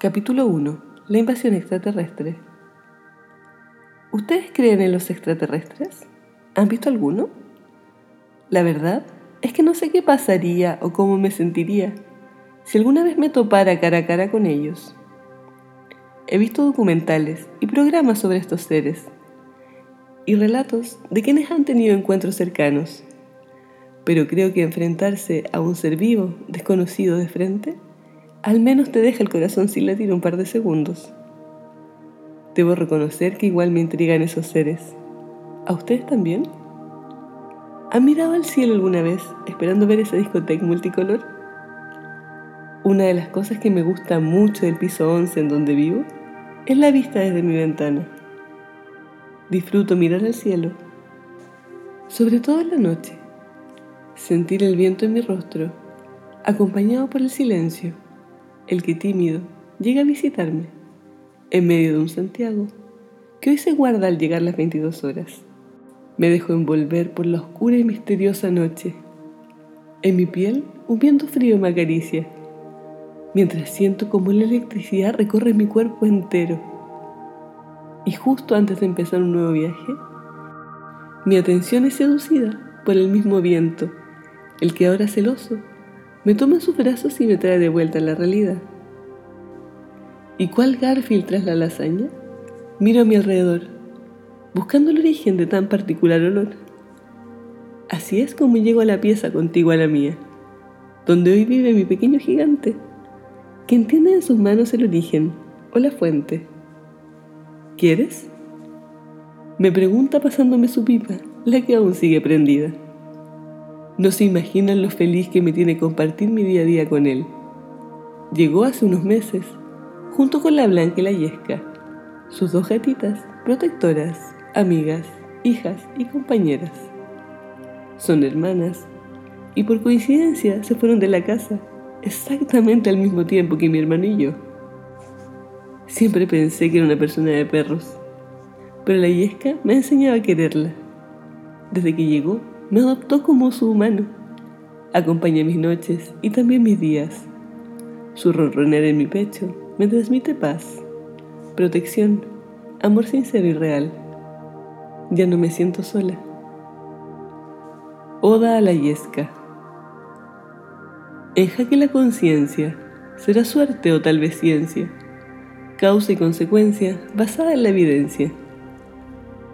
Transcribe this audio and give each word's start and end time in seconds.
Capítulo 0.00 0.46
1. 0.46 0.82
La 1.08 1.18
invasión 1.18 1.52
extraterrestre. 1.52 2.34
¿Ustedes 4.12 4.46
creen 4.50 4.80
en 4.80 4.92
los 4.92 5.10
extraterrestres? 5.10 6.06
¿Han 6.54 6.68
visto 6.68 6.88
alguno? 6.88 7.28
La 8.48 8.62
verdad 8.62 9.04
es 9.42 9.52
que 9.52 9.62
no 9.62 9.74
sé 9.74 9.90
qué 9.90 10.00
pasaría 10.00 10.78
o 10.80 10.94
cómo 10.94 11.18
me 11.18 11.30
sentiría 11.30 11.94
si 12.64 12.78
alguna 12.78 13.04
vez 13.04 13.18
me 13.18 13.28
topara 13.28 13.78
cara 13.78 13.98
a 13.98 14.06
cara 14.06 14.30
con 14.30 14.46
ellos. 14.46 14.96
He 16.28 16.38
visto 16.38 16.64
documentales 16.64 17.50
y 17.60 17.66
programas 17.66 18.20
sobre 18.20 18.38
estos 18.38 18.62
seres 18.62 19.04
y 20.24 20.34
relatos 20.34 20.98
de 21.10 21.20
quienes 21.20 21.50
han 21.50 21.66
tenido 21.66 21.94
encuentros 21.94 22.36
cercanos, 22.36 23.04
pero 24.06 24.26
creo 24.28 24.54
que 24.54 24.62
enfrentarse 24.62 25.44
a 25.52 25.60
un 25.60 25.76
ser 25.76 25.96
vivo 25.96 26.34
desconocido 26.48 27.18
de 27.18 27.28
frente 27.28 27.76
al 28.42 28.58
menos 28.58 28.90
te 28.90 29.02
deja 29.02 29.22
el 29.22 29.28
corazón 29.28 29.68
sin 29.68 29.84
latir 29.84 30.12
un 30.12 30.22
par 30.22 30.38
de 30.38 30.46
segundos. 30.46 31.12
Debo 32.54 32.74
reconocer 32.74 33.36
que 33.36 33.46
igual 33.46 33.70
me 33.70 33.80
intrigan 33.80 34.22
esos 34.22 34.46
seres. 34.46 34.94
¿A 35.66 35.74
ustedes 35.74 36.06
también? 36.06 36.44
¿Han 37.92 38.04
mirado 38.04 38.32
al 38.32 38.46
cielo 38.46 38.74
alguna 38.74 39.02
vez 39.02 39.22
esperando 39.46 39.86
ver 39.86 40.00
esa 40.00 40.16
discoteca 40.16 40.64
multicolor? 40.64 41.20
Una 42.82 43.04
de 43.04 43.14
las 43.14 43.28
cosas 43.28 43.58
que 43.58 43.70
me 43.70 43.82
gusta 43.82 44.20
mucho 44.20 44.64
del 44.64 44.78
piso 44.78 45.12
11 45.12 45.40
en 45.40 45.48
donde 45.48 45.74
vivo 45.74 46.02
es 46.64 46.78
la 46.78 46.90
vista 46.90 47.20
desde 47.20 47.42
mi 47.42 47.56
ventana. 47.56 48.08
Disfruto 49.50 49.96
mirar 49.96 50.24
al 50.24 50.32
cielo, 50.32 50.70
sobre 52.08 52.40
todo 52.40 52.60
en 52.62 52.70
la 52.70 52.78
noche, 52.78 53.18
sentir 54.14 54.62
el 54.62 54.76
viento 54.76 55.04
en 55.04 55.12
mi 55.12 55.20
rostro, 55.20 55.72
acompañado 56.44 57.10
por 57.10 57.20
el 57.20 57.28
silencio 57.28 57.92
el 58.70 58.84
que 58.84 58.94
tímido 58.94 59.40
llega 59.80 60.02
a 60.02 60.04
visitarme, 60.04 60.66
en 61.50 61.66
medio 61.66 61.94
de 61.94 61.98
un 61.98 62.08
Santiago, 62.08 62.68
que 63.40 63.50
hoy 63.50 63.58
se 63.58 63.72
guarda 63.72 64.06
al 64.06 64.16
llegar 64.16 64.42
las 64.42 64.56
22 64.56 65.02
horas. 65.02 65.42
Me 66.16 66.30
dejo 66.30 66.52
envolver 66.52 67.10
por 67.10 67.26
la 67.26 67.40
oscura 67.40 67.76
y 67.76 67.82
misteriosa 67.82 68.52
noche. 68.52 68.94
En 70.02 70.14
mi 70.14 70.26
piel 70.26 70.62
un 70.86 71.00
viento 71.00 71.26
frío 71.26 71.58
me 71.58 71.68
acaricia, 71.68 72.28
mientras 73.34 73.70
siento 73.70 74.08
como 74.08 74.30
la 74.30 74.44
electricidad 74.44 75.16
recorre 75.16 75.52
mi 75.52 75.66
cuerpo 75.66 76.06
entero. 76.06 76.60
Y 78.06 78.12
justo 78.12 78.54
antes 78.54 78.78
de 78.78 78.86
empezar 78.86 79.20
un 79.20 79.32
nuevo 79.32 79.50
viaje, 79.50 79.92
mi 81.26 81.36
atención 81.36 81.86
es 81.86 81.94
seducida 81.94 82.82
por 82.84 82.96
el 82.96 83.08
mismo 83.08 83.40
viento, 83.40 83.90
el 84.60 84.74
que 84.74 84.86
ahora 84.86 85.08
celoso 85.08 85.58
me 86.24 86.34
toma 86.34 86.56
en 86.56 86.60
sus 86.60 86.76
brazos 86.76 87.20
y 87.20 87.26
me 87.26 87.38
trae 87.38 87.58
de 87.58 87.68
vuelta 87.68 87.98
a 87.98 88.02
la 88.02 88.14
realidad. 88.14 88.58
¿Y 90.36 90.48
cuál 90.48 90.76
Garfield 90.76 91.26
tras 91.26 91.44
la 91.44 91.54
lasaña? 91.54 92.08
Miro 92.78 93.02
a 93.02 93.04
mi 93.04 93.16
alrededor, 93.16 93.62
buscando 94.54 94.90
el 94.90 94.98
origen 94.98 95.36
de 95.36 95.46
tan 95.46 95.68
particular 95.68 96.20
olor. 96.20 96.48
Así 97.88 98.20
es 98.20 98.34
como 98.34 98.56
llego 98.56 98.80
a 98.80 98.84
la 98.84 99.00
pieza 99.00 99.32
contigua 99.32 99.74
a 99.74 99.78
la 99.78 99.88
mía, 99.88 100.16
donde 101.06 101.32
hoy 101.32 101.44
vive 101.44 101.72
mi 101.72 101.84
pequeño 101.84 102.18
gigante, 102.18 102.76
que 103.66 103.76
entiende 103.76 104.14
en 104.14 104.22
sus 104.22 104.38
manos 104.38 104.72
el 104.74 104.84
origen 104.84 105.32
o 105.72 105.78
la 105.78 105.90
fuente. 105.90 106.46
¿Quieres? 107.76 108.30
Me 109.58 109.72
pregunta 109.72 110.20
pasándome 110.20 110.68
su 110.68 110.84
pipa, 110.84 111.14
la 111.44 111.60
que 111.62 111.76
aún 111.76 111.94
sigue 111.94 112.20
prendida. 112.20 112.72
No 114.00 114.10
se 114.10 114.24
imaginan 114.24 114.80
lo 114.80 114.88
feliz 114.88 115.28
que 115.28 115.42
me 115.42 115.52
tiene 115.52 115.76
compartir 115.76 116.30
mi 116.30 116.42
día 116.42 116.62
a 116.62 116.64
día 116.64 116.88
con 116.88 117.06
él. 117.06 117.26
Llegó 118.32 118.64
hace 118.64 118.86
unos 118.86 119.04
meses, 119.04 119.44
junto 120.12 120.40
con 120.40 120.56
la 120.56 120.66
Blanca 120.66 121.02
y 121.02 121.02
la 121.02 121.12
Yesca, 121.12 121.62
sus 122.30 122.52
dos 122.52 122.66
gatitas, 122.66 123.22
protectoras, 123.44 124.34
amigas, 124.54 125.06
hijas 125.42 125.86
y 125.98 126.06
compañeras. 126.06 126.72
Son 127.98 128.24
hermanas 128.24 128.88
y 129.54 129.64
por 129.64 129.82
coincidencia 129.82 130.64
se 130.64 130.76
fueron 130.76 130.98
de 130.98 131.08
la 131.08 131.22
casa 131.22 131.60
exactamente 132.00 132.88
al 132.88 132.96
mismo 132.96 133.26
tiempo 133.26 133.58
que 133.58 133.68
mi 133.68 133.80
hermano 133.80 134.06
y 134.06 134.16
yo. 134.16 134.32
Siempre 135.88 136.26
pensé 136.26 136.70
que 136.70 136.78
era 136.78 136.86
una 136.86 136.98
persona 136.98 137.32
de 137.32 137.44
perros, 137.44 137.98
pero 138.86 138.98
la 138.98 139.08
Yesca 139.08 139.56
me 139.62 139.74
ha 139.74 139.76
enseñado 139.76 140.16
a 140.16 140.22
quererla. 140.22 140.72
Desde 141.70 141.94
que 141.94 142.06
llegó, 142.06 142.40
me 142.70 142.80
adoptó 142.80 143.22
como 143.22 143.50
su 143.50 143.70
humano. 143.70 144.06
Acompaña 144.92 145.44
mis 145.44 145.56
noches 145.56 146.14
y 146.22 146.30
también 146.30 146.62
mis 146.62 146.78
días. 146.78 147.26
Su 148.14 148.32
ronronear 148.32 148.84
en 148.84 148.96
mi 148.96 149.06
pecho 149.06 149.54
me 149.78 149.88
transmite 149.88 150.34
paz, 150.34 150.82
protección, 151.56 152.24
amor 152.80 153.06
sincero 153.06 153.46
y 153.46 153.54
real. 153.54 153.92
Ya 155.10 155.26
no 155.26 155.36
me 155.36 155.50
siento 155.50 155.82
sola. 155.82 156.18
Oda 158.20 158.56
a 158.58 158.60
la 158.60 158.72
yesca. 158.72 159.30
En 161.34 161.48
jaque 161.48 161.76
la 161.76 161.88
conciencia, 161.88 162.76
será 163.16 163.44
suerte 163.44 163.92
o 163.92 164.00
tal 164.02 164.18
vez 164.18 164.38
ciencia, 164.38 164.90
causa 165.78 166.12
y 166.12 166.16
consecuencia 166.16 167.00
basada 167.14 167.52
en 167.52 167.62
la 167.62 167.70
evidencia. 167.70 168.32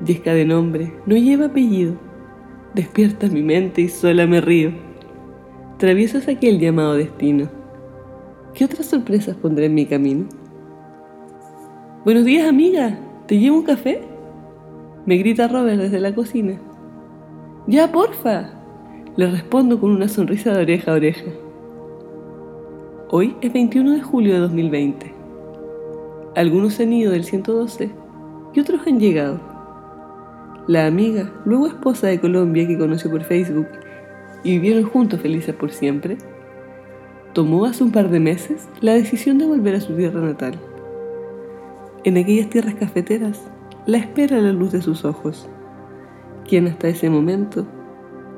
Yesca 0.04 0.34
de 0.34 0.44
nombre, 0.44 0.92
no 1.06 1.16
lleva 1.16 1.46
apellido, 1.46 2.05
Despierta 2.76 3.26
mi 3.28 3.42
mente 3.42 3.80
y 3.80 3.88
sola 3.88 4.26
me 4.26 4.42
río. 4.42 4.70
Travieso 5.78 6.18
es 6.18 6.28
aquel 6.28 6.60
llamado 6.60 6.92
destino. 6.92 7.48
¿Qué 8.52 8.66
otras 8.66 8.84
sorpresas 8.84 9.34
pondré 9.34 9.64
en 9.64 9.74
mi 9.74 9.86
camino? 9.86 10.26
Buenos 12.04 12.26
días, 12.26 12.46
amiga. 12.46 12.98
¿Te 13.26 13.38
llevo 13.38 13.56
un 13.56 13.62
café? 13.62 14.02
Me 15.06 15.16
grita 15.16 15.48
Robert 15.48 15.80
desde 15.80 16.00
la 16.00 16.14
cocina. 16.14 16.60
Ya, 17.66 17.90
porfa. 17.90 18.50
Le 19.16 19.30
respondo 19.30 19.80
con 19.80 19.92
una 19.92 20.08
sonrisa 20.08 20.52
de 20.52 20.60
oreja 20.60 20.92
a 20.92 20.96
oreja. 20.96 21.30
Hoy 23.08 23.38
es 23.40 23.54
21 23.54 23.92
de 23.92 24.02
julio 24.02 24.34
de 24.34 24.40
2020. 24.40 25.14
Algunos 26.34 26.78
han 26.78 26.92
ido 26.92 27.12
del 27.12 27.24
112 27.24 27.90
y 28.52 28.60
otros 28.60 28.86
han 28.86 29.00
llegado. 29.00 29.55
La 30.68 30.86
amiga, 30.86 31.30
luego 31.44 31.68
esposa 31.68 32.08
de 32.08 32.20
Colombia 32.20 32.66
que 32.66 32.76
conoció 32.76 33.08
por 33.08 33.22
Facebook 33.22 33.68
y 34.42 34.50
vivieron 34.50 34.82
juntos 34.82 35.20
felices 35.20 35.54
por 35.54 35.70
siempre, 35.70 36.18
tomó 37.34 37.66
hace 37.66 37.84
un 37.84 37.92
par 37.92 38.10
de 38.10 38.18
meses 38.18 38.68
la 38.80 38.94
decisión 38.94 39.38
de 39.38 39.46
volver 39.46 39.76
a 39.76 39.80
su 39.80 39.94
tierra 39.94 40.20
natal. 40.20 40.58
En 42.02 42.16
aquellas 42.16 42.50
tierras 42.50 42.74
cafeteras 42.74 43.48
la 43.86 43.98
espera 43.98 44.40
la 44.40 44.50
luz 44.50 44.72
de 44.72 44.82
sus 44.82 45.04
ojos, 45.04 45.48
quien 46.48 46.66
hasta 46.66 46.88
ese 46.88 47.10
momento 47.10 47.64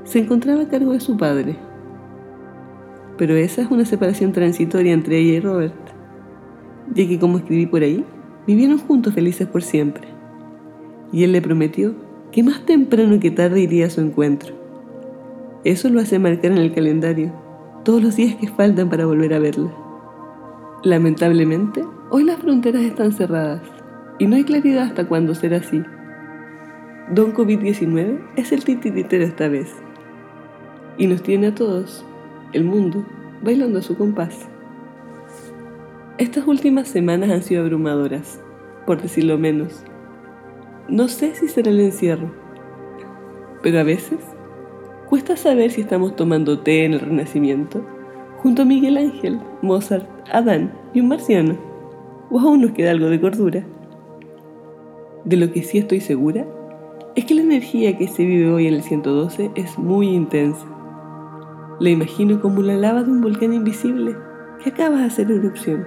se 0.04 0.18
encontraba 0.18 0.64
a 0.64 0.68
cargo 0.68 0.92
de 0.92 1.00
su 1.00 1.16
padre. 1.16 1.56
Pero 3.16 3.36
esa 3.36 3.62
es 3.62 3.70
una 3.70 3.86
separación 3.86 4.32
transitoria 4.32 4.92
entre 4.92 5.16
ella 5.16 5.32
y 5.32 5.40
Robert, 5.40 5.74
ya 6.92 7.08
que 7.08 7.18
como 7.18 7.38
escribí 7.38 7.64
por 7.64 7.82
ahí, 7.82 8.04
vivieron 8.46 8.76
juntos 8.76 9.14
felices 9.14 9.48
por 9.48 9.62
siempre. 9.62 10.08
Y 11.10 11.24
él 11.24 11.32
le 11.32 11.40
prometió 11.40 11.94
que 12.32 12.42
más 12.42 12.64
temprano 12.66 13.18
que 13.20 13.30
tarde 13.30 13.60
iría 13.60 13.86
a 13.86 13.90
su 13.90 14.00
encuentro. 14.00 14.54
Eso 15.64 15.88
lo 15.88 16.00
hace 16.00 16.18
marcar 16.18 16.52
en 16.52 16.58
el 16.58 16.74
calendario 16.74 17.32
todos 17.84 18.02
los 18.02 18.16
días 18.16 18.36
que 18.36 18.48
faltan 18.48 18.90
para 18.90 19.06
volver 19.06 19.34
a 19.34 19.38
verla. 19.38 19.72
Lamentablemente, 20.82 21.84
hoy 22.10 22.24
las 22.24 22.38
fronteras 22.38 22.82
están 22.82 23.12
cerradas 23.12 23.62
y 24.18 24.26
no 24.26 24.36
hay 24.36 24.44
claridad 24.44 24.84
hasta 24.84 25.08
cuándo 25.08 25.34
será 25.34 25.58
así. 25.58 25.82
Don 27.10 27.32
COVID-19 27.32 28.18
es 28.36 28.52
el 28.52 28.64
titiritero 28.64 29.24
esta 29.24 29.48
vez 29.48 29.74
y 30.98 31.06
nos 31.06 31.22
tiene 31.22 31.48
a 31.48 31.54
todos, 31.54 32.04
el 32.52 32.64
mundo, 32.64 33.06
bailando 33.42 33.78
a 33.78 33.82
su 33.82 33.96
compás. 33.96 34.48
Estas 36.18 36.46
últimas 36.46 36.88
semanas 36.88 37.30
han 37.30 37.42
sido 37.42 37.62
abrumadoras, 37.62 38.40
por 38.86 39.00
decirlo 39.00 39.38
menos. 39.38 39.84
No 40.88 41.08
sé 41.08 41.34
si 41.34 41.48
será 41.48 41.70
el 41.70 41.80
encierro, 41.80 42.30
pero 43.62 43.78
a 43.78 43.82
veces 43.82 44.20
cuesta 45.06 45.36
saber 45.36 45.70
si 45.70 45.82
estamos 45.82 46.16
tomando 46.16 46.60
té 46.60 46.86
en 46.86 46.94
el 46.94 47.00
Renacimiento 47.00 47.84
junto 48.38 48.62
a 48.62 48.64
Miguel 48.64 48.96
Ángel, 48.96 49.38
Mozart, 49.60 50.08
Adán 50.32 50.72
y 50.94 51.00
un 51.00 51.08
marciano, 51.08 51.58
o 52.30 52.40
aún 52.40 52.62
nos 52.62 52.70
queda 52.70 52.92
algo 52.92 53.10
de 53.10 53.20
cordura. 53.20 53.66
De 55.26 55.36
lo 55.36 55.52
que 55.52 55.62
sí 55.62 55.76
estoy 55.76 56.00
segura 56.00 56.46
es 57.16 57.26
que 57.26 57.34
la 57.34 57.42
energía 57.42 57.98
que 57.98 58.08
se 58.08 58.24
vive 58.24 58.50
hoy 58.50 58.66
en 58.66 58.72
el 58.72 58.82
112 58.82 59.50
es 59.56 59.78
muy 59.78 60.08
intensa. 60.08 60.66
La 61.80 61.90
imagino 61.90 62.40
como 62.40 62.62
la 62.62 62.76
lava 62.76 63.02
de 63.02 63.10
un 63.10 63.20
volcán 63.20 63.52
invisible 63.52 64.16
que 64.64 64.70
acaba 64.70 64.96
de 64.96 65.04
hacer 65.04 65.30
erupción. 65.30 65.84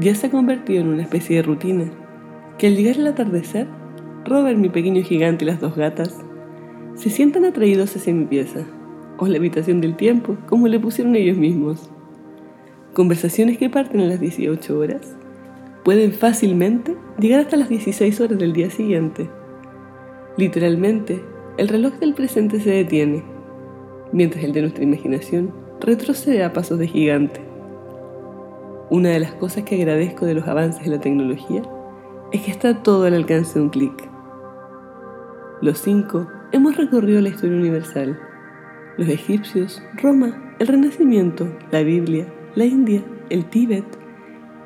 Ya 0.00 0.14
se 0.14 0.28
ha 0.28 0.30
convertido 0.30 0.80
en 0.80 0.88
una 0.88 1.02
especie 1.02 1.36
de 1.36 1.42
rutina 1.42 2.05
que 2.58 2.66
al 2.66 2.76
llegar 2.76 2.96
el 2.96 3.06
atardecer, 3.06 3.66
Robert, 4.24 4.58
mi 4.58 4.68
pequeño 4.68 5.02
gigante 5.02 5.44
y 5.44 5.48
las 5.48 5.60
dos 5.60 5.76
gatas 5.76 6.16
se 6.94 7.10
sientan 7.10 7.44
atraídos 7.44 7.94
hacia 7.94 8.14
mi 8.14 8.24
pieza, 8.24 8.66
o 9.18 9.26
la 9.26 9.36
habitación 9.36 9.80
del 9.80 9.96
tiempo, 9.96 10.36
como 10.46 10.66
le 10.66 10.80
pusieron 10.80 11.14
ellos 11.16 11.36
mismos. 11.36 11.90
Conversaciones 12.94 13.58
que 13.58 13.68
parten 13.68 14.00
a 14.00 14.06
las 14.06 14.20
18 14.20 14.78
horas 14.78 15.14
pueden 15.84 16.12
fácilmente 16.12 16.96
llegar 17.20 17.40
hasta 17.40 17.58
las 17.58 17.68
16 17.68 18.20
horas 18.20 18.38
del 18.38 18.54
día 18.54 18.70
siguiente. 18.70 19.28
Literalmente, 20.38 21.22
el 21.58 21.68
reloj 21.68 21.94
del 21.98 22.14
presente 22.14 22.58
se 22.60 22.70
detiene, 22.70 23.22
mientras 24.12 24.42
el 24.44 24.52
de 24.52 24.62
nuestra 24.62 24.84
imaginación 24.84 25.52
retrocede 25.80 26.42
a 26.42 26.54
pasos 26.54 26.78
de 26.78 26.88
gigante. 26.88 27.40
Una 28.88 29.10
de 29.10 29.20
las 29.20 29.34
cosas 29.34 29.64
que 29.64 29.74
agradezco 29.74 30.24
de 30.24 30.34
los 30.34 30.48
avances 30.48 30.84
de 30.84 30.90
la 30.90 31.00
tecnología 31.00 31.62
es 32.32 32.42
que 32.42 32.50
está 32.50 32.82
todo 32.82 33.04
al 33.04 33.14
alcance 33.14 33.58
de 33.58 33.64
un 33.64 33.70
clic. 33.70 34.08
Los 35.62 35.78
cinco 35.78 36.28
hemos 36.52 36.76
recorrido 36.76 37.20
la 37.20 37.28
historia 37.30 37.56
universal. 37.56 38.18
Los 38.98 39.08
egipcios, 39.08 39.82
Roma, 40.02 40.54
el 40.58 40.66
Renacimiento, 40.66 41.48
la 41.70 41.82
Biblia, 41.82 42.26
la 42.54 42.64
India, 42.64 43.02
el 43.30 43.44
Tíbet, 43.46 43.84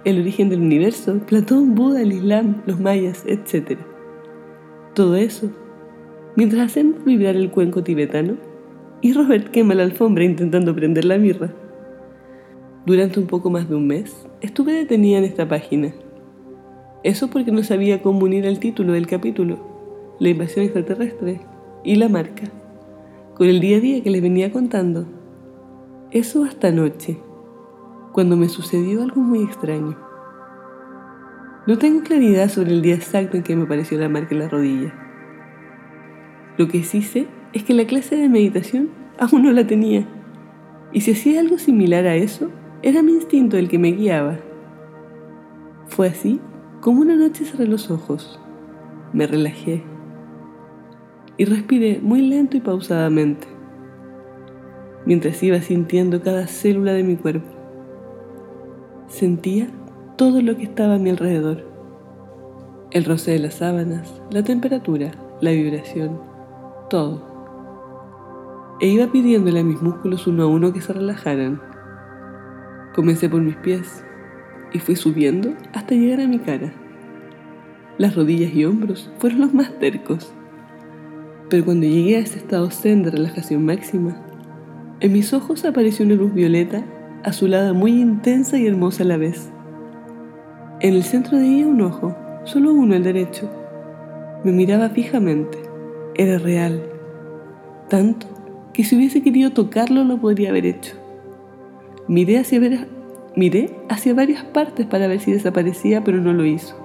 el 0.04 0.20
origen 0.20 0.48
del 0.48 0.60
universo, 0.60 1.18
Platón, 1.26 1.74
Buda, 1.74 2.00
el 2.00 2.12
Islam, 2.12 2.62
los 2.66 2.80
mayas, 2.80 3.24
etc. 3.26 3.78
Todo 4.94 5.16
eso, 5.16 5.50
mientras 6.36 6.62
hacemos 6.62 7.04
vibrar 7.04 7.36
el 7.36 7.50
cuenco 7.50 7.82
tibetano 7.82 8.36
y 9.02 9.12
Robert 9.12 9.48
quema 9.50 9.74
la 9.74 9.82
alfombra 9.82 10.24
intentando 10.24 10.74
prender 10.74 11.04
la 11.04 11.18
mirra. 11.18 11.52
Durante 12.86 13.20
un 13.20 13.26
poco 13.26 13.50
más 13.50 13.68
de 13.68 13.74
un 13.74 13.86
mes 13.86 14.26
estuve 14.40 14.72
detenida 14.72 15.18
en 15.18 15.24
esta 15.24 15.46
página. 15.46 15.92
Eso 17.02 17.30
porque 17.30 17.50
no 17.50 17.62
sabía 17.62 18.02
cómo 18.02 18.24
unir 18.24 18.44
el 18.44 18.58
título 18.58 18.92
del 18.92 19.06
capítulo, 19.06 19.58
la 20.18 20.28
invasión 20.28 20.64
extraterrestre, 20.66 21.40
y 21.82 21.96
la 21.96 22.10
marca, 22.10 22.44
con 23.34 23.48
el 23.48 23.60
día 23.60 23.78
a 23.78 23.80
día 23.80 24.02
que 24.02 24.10
les 24.10 24.20
venía 24.20 24.52
contando. 24.52 25.06
Eso 26.10 26.44
hasta 26.44 26.68
anoche, 26.68 27.18
cuando 28.12 28.36
me 28.36 28.50
sucedió 28.50 29.02
algo 29.02 29.22
muy 29.22 29.42
extraño. 29.42 29.96
No 31.66 31.78
tengo 31.78 32.02
claridad 32.02 32.50
sobre 32.50 32.72
el 32.72 32.82
día 32.82 32.96
exacto 32.96 33.38
en 33.38 33.44
que 33.44 33.56
me 33.56 33.62
apareció 33.62 33.98
la 33.98 34.10
marca 34.10 34.34
en 34.34 34.40
la 34.40 34.48
rodilla. 34.48 34.92
Lo 36.58 36.68
que 36.68 36.82
sí 36.82 37.00
sé 37.00 37.28
es 37.54 37.64
que 37.64 37.72
la 37.72 37.86
clase 37.86 38.16
de 38.16 38.28
meditación 38.28 38.90
aún 39.18 39.44
no 39.44 39.52
la 39.52 39.66
tenía. 39.66 40.06
Y 40.92 41.00
si 41.00 41.12
hacía 41.12 41.40
algo 41.40 41.58
similar 41.58 42.06
a 42.06 42.16
eso, 42.16 42.50
era 42.82 43.02
mi 43.02 43.12
instinto 43.12 43.56
el 43.56 43.68
que 43.68 43.78
me 43.78 43.92
guiaba. 43.92 44.38
Fue 45.86 46.08
así 46.08 46.40
como 46.80 47.02
una 47.02 47.16
noche 47.16 47.44
cerré 47.44 47.66
los 47.66 47.90
ojos, 47.90 48.40
me 49.12 49.26
relajé 49.26 49.82
y 51.36 51.44
respiré 51.44 52.00
muy 52.02 52.22
lento 52.22 52.56
y 52.56 52.60
pausadamente, 52.60 53.46
mientras 55.06 55.42
iba 55.42 55.60
sintiendo 55.60 56.22
cada 56.22 56.46
célula 56.46 56.92
de 56.92 57.02
mi 57.02 57.16
cuerpo. 57.16 57.48
Sentía 59.08 59.68
todo 60.16 60.40
lo 60.42 60.56
que 60.56 60.64
estaba 60.64 60.94
a 60.94 60.98
mi 60.98 61.10
alrededor. 61.10 61.64
El 62.90 63.04
roce 63.04 63.32
de 63.32 63.38
las 63.38 63.54
sábanas, 63.54 64.22
la 64.30 64.42
temperatura, 64.42 65.12
la 65.40 65.50
vibración, 65.50 66.20
todo. 66.88 67.22
E 68.80 68.88
iba 68.88 69.10
pidiéndole 69.12 69.60
a 69.60 69.64
mis 69.64 69.80
músculos 69.82 70.26
uno 70.26 70.44
a 70.44 70.46
uno 70.46 70.72
que 70.72 70.80
se 70.80 70.92
relajaran 70.92 71.60
Comencé 72.94 73.28
por 73.28 73.40
mis 73.40 73.56
pies 73.56 74.04
y 74.72 74.78
fui 74.78 74.96
subiendo 74.96 75.54
hasta 75.72 75.94
llegar 75.94 76.20
a 76.20 76.28
mi 76.28 76.38
cara. 76.38 76.72
Las 77.98 78.14
rodillas 78.14 78.54
y 78.54 78.64
hombros 78.64 79.10
fueron 79.18 79.40
los 79.40 79.54
más 79.54 79.78
tercos. 79.78 80.32
Pero 81.48 81.64
cuando 81.64 81.86
llegué 81.86 82.16
a 82.16 82.20
ese 82.20 82.38
estado 82.38 82.68
de 82.68 83.10
relajación 83.10 83.64
máxima, 83.64 84.16
en 85.00 85.12
mis 85.12 85.32
ojos 85.32 85.64
apareció 85.64 86.04
una 86.04 86.14
luz 86.14 86.32
violeta, 86.32 86.84
azulada 87.24 87.72
muy 87.72 87.92
intensa 88.00 88.58
y 88.58 88.66
hermosa 88.66 89.02
a 89.02 89.06
la 89.06 89.16
vez. 89.16 89.50
En 90.80 90.94
el 90.94 91.02
centro 91.02 91.38
de 91.38 91.46
ella 91.46 91.66
un 91.66 91.80
ojo, 91.82 92.16
solo 92.44 92.72
uno 92.72 92.94
el 92.94 93.02
derecho. 93.02 93.50
Me 94.44 94.52
miraba 94.52 94.88
fijamente. 94.90 95.58
Era 96.14 96.38
real. 96.38 96.82
Tanto 97.88 98.26
que 98.72 98.84
si 98.84 98.96
hubiese 98.96 99.22
querido 99.22 99.50
tocarlo 99.50 100.04
lo 100.04 100.18
podría 100.18 100.50
haber 100.50 100.66
hecho. 100.66 100.94
Miré 102.08 102.38
hacia, 102.38 102.60
miré 103.36 103.76
hacia 103.88 104.14
varias 104.14 104.44
partes 104.44 104.86
para 104.86 105.06
ver 105.06 105.20
si 105.20 105.32
desaparecía, 105.32 106.02
pero 106.04 106.18
no 106.18 106.32
lo 106.32 106.44
hizo. 106.44 106.76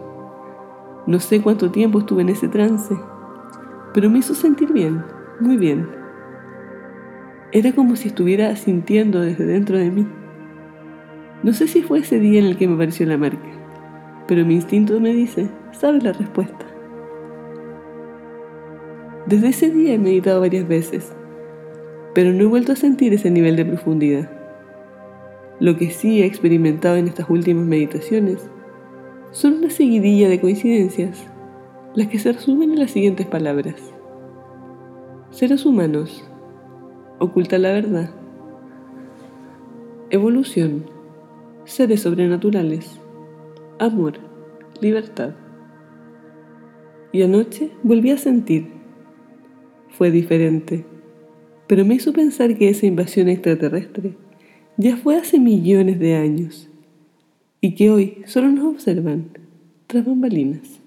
No 1.07 1.19
sé 1.19 1.41
cuánto 1.41 1.71
tiempo 1.71 1.99
estuve 1.99 2.23
en 2.23 2.29
ese 2.29 2.47
trance, 2.47 2.95
pero 3.93 4.09
me 4.09 4.19
hizo 4.19 4.33
sentir 4.33 4.71
bien, 4.73 5.03
muy 5.39 5.57
bien. 5.57 5.87
Era 7.51 7.71
como 7.73 7.95
si 7.95 8.07
estuviera 8.09 8.55
sintiendo 8.55 9.21
desde 9.21 9.45
dentro 9.45 9.77
de 9.77 9.91
mí. 9.91 10.07
No 11.43 11.53
sé 11.53 11.67
si 11.67 11.83
fue 11.83 11.99
ese 11.99 12.19
día 12.19 12.39
en 12.39 12.45
el 12.45 12.57
que 12.57 12.67
me 12.67 12.73
apareció 12.73 13.05
la 13.05 13.17
marca, 13.17 13.47
pero 14.27 14.45
mi 14.45 14.55
instinto 14.55 14.99
me 14.99 15.13
dice, 15.13 15.49
sabes 15.71 16.03
la 16.03 16.11
respuesta. 16.11 16.65
Desde 19.27 19.49
ese 19.49 19.69
día 19.69 19.93
he 19.93 19.99
meditado 19.99 20.41
varias 20.41 20.67
veces, 20.67 21.15
pero 22.13 22.33
no 22.33 22.43
he 22.43 22.47
vuelto 22.47 22.71
a 22.71 22.75
sentir 22.75 23.13
ese 23.13 23.29
nivel 23.31 23.55
de 23.55 23.65
profundidad. 23.65 24.34
Lo 25.59 25.77
que 25.77 25.89
sí 25.89 26.21
he 26.21 26.25
experimentado 26.25 26.97
en 26.97 27.07
estas 27.07 27.29
últimas 27.29 27.65
meditaciones 27.65 28.49
son 29.31 29.53
una 29.53 29.69
seguidilla 29.69 30.27
de 30.27 30.41
coincidencias, 30.41 31.27
las 31.93 32.07
que 32.07 32.19
se 32.19 32.33
resumen 32.33 32.73
en 32.73 32.79
las 32.79 32.91
siguientes 32.91 33.25
palabras. 33.25 33.75
Seres 35.29 35.65
humanos, 35.65 36.29
oculta 37.19 37.57
la 37.57 37.71
verdad. 37.71 38.09
Evolución, 40.09 40.85
seres 41.63 42.01
sobrenaturales, 42.01 42.99
amor, 43.79 44.15
libertad. 44.81 45.35
Y 47.13 47.23
anoche 47.23 47.71
volví 47.81 48.11
a 48.11 48.17
sentir. 48.17 48.73
Fue 49.87 50.11
diferente, 50.11 50.85
pero 51.67 51.85
me 51.85 51.95
hizo 51.95 52.11
pensar 52.11 52.57
que 52.57 52.67
esa 52.67 52.85
invasión 52.85 53.29
extraterrestre 53.29 54.17
ya 54.77 54.97
fue 54.97 55.17
hace 55.17 55.39
millones 55.39 55.99
de 55.99 56.15
años 56.15 56.69
y 57.61 57.75
que 57.75 57.89
hoy 57.89 58.23
solo 58.25 58.49
nos 58.49 58.75
observan 58.75 59.29
tras 59.87 60.05
bambalinas. 60.05 60.79